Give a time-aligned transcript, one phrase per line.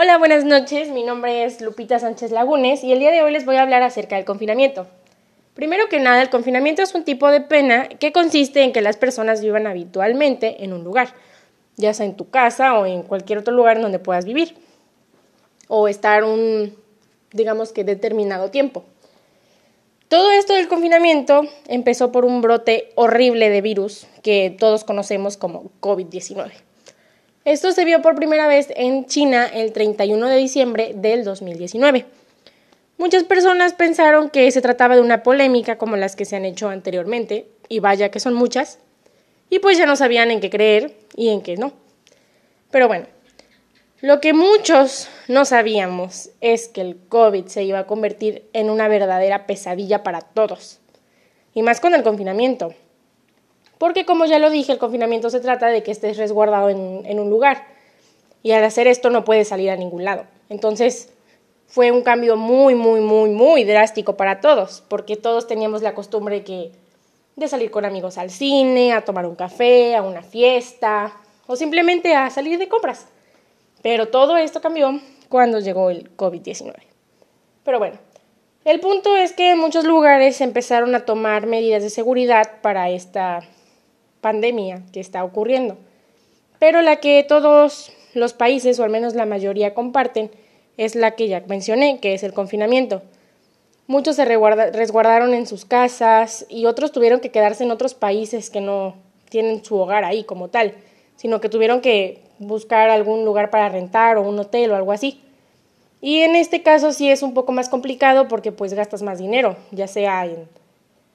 [0.00, 0.90] Hola, buenas noches.
[0.90, 3.82] Mi nombre es Lupita Sánchez Lagunes y el día de hoy les voy a hablar
[3.82, 4.86] acerca del confinamiento.
[5.54, 8.96] Primero que nada, el confinamiento es un tipo de pena que consiste en que las
[8.96, 11.14] personas vivan habitualmente en un lugar,
[11.74, 14.54] ya sea en tu casa o en cualquier otro lugar donde puedas vivir,
[15.66, 16.76] o estar un,
[17.32, 18.84] digamos que, determinado tiempo.
[20.06, 25.72] Todo esto del confinamiento empezó por un brote horrible de virus que todos conocemos como
[25.80, 26.67] COVID-19.
[27.48, 32.04] Esto se vio por primera vez en China el 31 de diciembre del 2019.
[32.98, 36.68] Muchas personas pensaron que se trataba de una polémica como las que se han hecho
[36.68, 38.80] anteriormente, y vaya que son muchas,
[39.48, 41.72] y pues ya no sabían en qué creer y en qué no.
[42.70, 43.06] Pero bueno,
[44.02, 48.88] lo que muchos no sabíamos es que el COVID se iba a convertir en una
[48.88, 50.80] verdadera pesadilla para todos,
[51.54, 52.74] y más con el confinamiento.
[53.78, 57.30] Porque como ya lo dije, el confinamiento se trata de que estés resguardado en, un
[57.30, 57.66] lugar.
[58.42, 60.24] Y al hacer esto no puedes salir a ningún lado.
[60.48, 61.12] Entonces
[61.66, 64.82] fue un cambio muy, muy, muy, muy drástico para todos.
[64.88, 66.44] Porque todos teníamos la costumbre
[67.36, 71.12] de salir con amigos al cine, a tomar un café, a una fiesta
[71.46, 73.06] o simplemente a salir de compras.
[73.82, 76.74] Pero todo esto cambió cuando llegó el COVID-19.
[77.64, 77.98] Pero bueno,
[78.64, 83.40] el punto es que en muchos lugares empezaron a tomar medidas de seguridad para esta
[84.20, 85.76] pandemia que está ocurriendo,
[86.58, 90.30] pero la que todos los países, o al menos la mayoría, comparten
[90.76, 93.02] es la que ya mencioné, que es el confinamiento.
[93.86, 98.60] Muchos se resguardaron en sus casas y otros tuvieron que quedarse en otros países que
[98.60, 98.94] no
[99.28, 100.74] tienen su hogar ahí como tal,
[101.16, 105.20] sino que tuvieron que buscar algún lugar para rentar o un hotel o algo así.
[106.00, 109.56] Y en este caso sí es un poco más complicado porque pues gastas más dinero,
[109.72, 110.48] ya sea en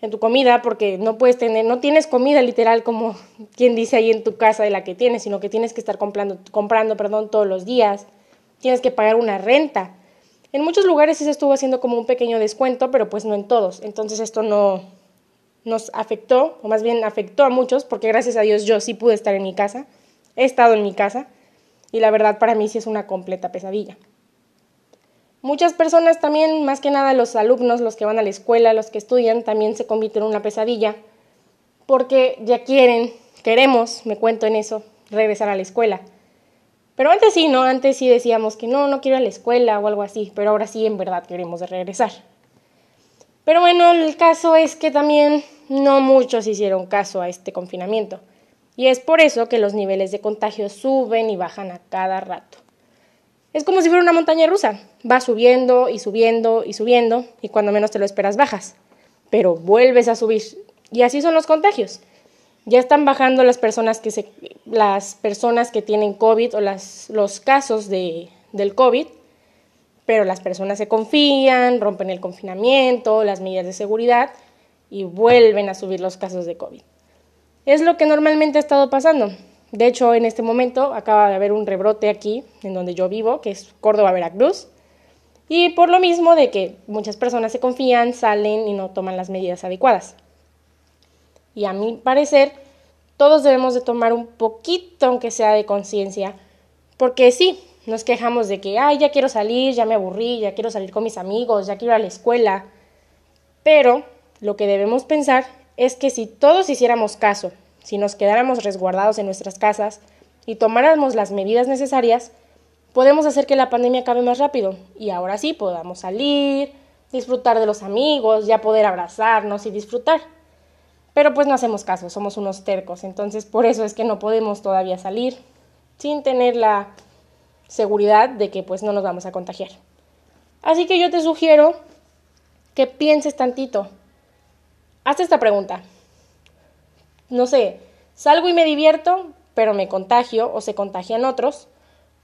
[0.03, 3.15] en tu comida porque no puedes tener, no tienes comida literal como
[3.55, 5.97] quien dice ahí en tu casa de la que tienes, sino que tienes que estar
[5.97, 8.05] comprando, comprando perdón, todos los días,
[8.59, 9.95] tienes que pagar una renta.
[10.51, 13.47] En muchos lugares sí se estuvo haciendo como un pequeño descuento, pero pues no en
[13.47, 13.81] todos.
[13.81, 14.81] Entonces esto no
[15.63, 19.13] nos afectó, o más bien afectó a muchos, porque gracias a Dios yo sí pude
[19.13, 19.87] estar en mi casa,
[20.35, 21.27] he estado en mi casa,
[21.93, 23.97] y la verdad para mí sí es una completa pesadilla.
[25.43, 28.89] Muchas personas también, más que nada los alumnos, los que van a la escuela, los
[28.89, 30.95] que estudian, también se convierten en una pesadilla
[31.85, 33.11] porque ya quieren,
[33.43, 35.99] queremos, me cuento en eso, regresar a la escuela.
[36.95, 37.63] Pero antes sí, ¿no?
[37.63, 40.51] Antes sí decíamos que no, no quiero ir a la escuela o algo así, pero
[40.51, 42.11] ahora sí en verdad queremos regresar.
[43.43, 48.21] Pero bueno, el caso es que también no muchos hicieron caso a este confinamiento.
[48.77, 52.62] Y es por eso que los niveles de contagio suben y bajan a cada rato.
[53.53, 54.79] Es como si fuera una montaña rusa.
[55.09, 58.75] Va subiendo y subiendo y subiendo y cuando menos te lo esperas bajas.
[59.29, 60.41] Pero vuelves a subir.
[60.91, 62.01] Y así son los contagios.
[62.65, 64.27] Ya están bajando las personas que, se,
[64.65, 69.07] las personas que tienen COVID o los casos de, del COVID,
[70.05, 74.31] pero las personas se confían, rompen el confinamiento, las medidas de seguridad
[74.89, 76.81] y vuelven a subir los casos de COVID.
[77.65, 79.31] Es lo que normalmente ha estado pasando.
[79.73, 83.41] De hecho, en este momento acaba de haber un rebrote aquí, en donde yo vivo,
[83.41, 84.67] que es Córdoba, Veracruz.
[85.49, 89.31] Y por lo mismo de que muchas personas se confían, salen y no toman las
[89.31, 90.15] medidas adecuadas.
[91.55, 92.51] Y a mi parecer,
[93.17, 96.35] todos debemos de tomar un poquito, aunque sea de conciencia,
[96.97, 100.69] porque sí, nos quejamos de que, ay, ya quiero salir, ya me aburrí, ya quiero
[100.69, 102.65] salir con mis amigos, ya quiero ir a la escuela.
[103.63, 104.03] Pero
[104.39, 105.45] lo que debemos pensar
[105.77, 107.51] es que si todos hiciéramos caso
[107.83, 109.99] si nos quedáramos resguardados en nuestras casas
[110.45, 112.31] y tomáramos las medidas necesarias,
[112.93, 116.71] podemos hacer que la pandemia acabe más rápido y ahora sí podamos salir,
[117.11, 120.21] disfrutar de los amigos, ya poder abrazarnos y disfrutar.
[121.13, 124.61] Pero pues no hacemos caso, somos unos tercos, entonces por eso es que no podemos
[124.61, 125.37] todavía salir
[125.97, 126.87] sin tener la
[127.67, 129.69] seguridad de que pues no nos vamos a contagiar.
[130.61, 131.75] Así que yo te sugiero
[132.73, 133.89] que pienses tantito.
[135.03, 135.83] Hazte esta pregunta
[137.33, 137.79] no sé,
[138.13, 141.67] salgo y me divierto, pero me contagio o se contagian otros.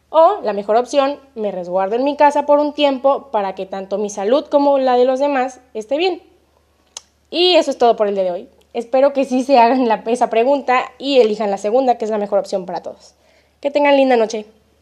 [0.10, 3.98] O la mejor opción, me resguardo en mi casa por un tiempo para que tanto
[3.98, 6.24] mi salud como la de los demás esté bien.
[7.30, 8.50] Y eso es todo por el día de hoy.
[8.74, 12.18] Espero que sí se hagan la, esa pregunta y elijan la segunda, que es la
[12.18, 13.16] mejor opción para todos.
[13.62, 14.46] Que tengan linda noche.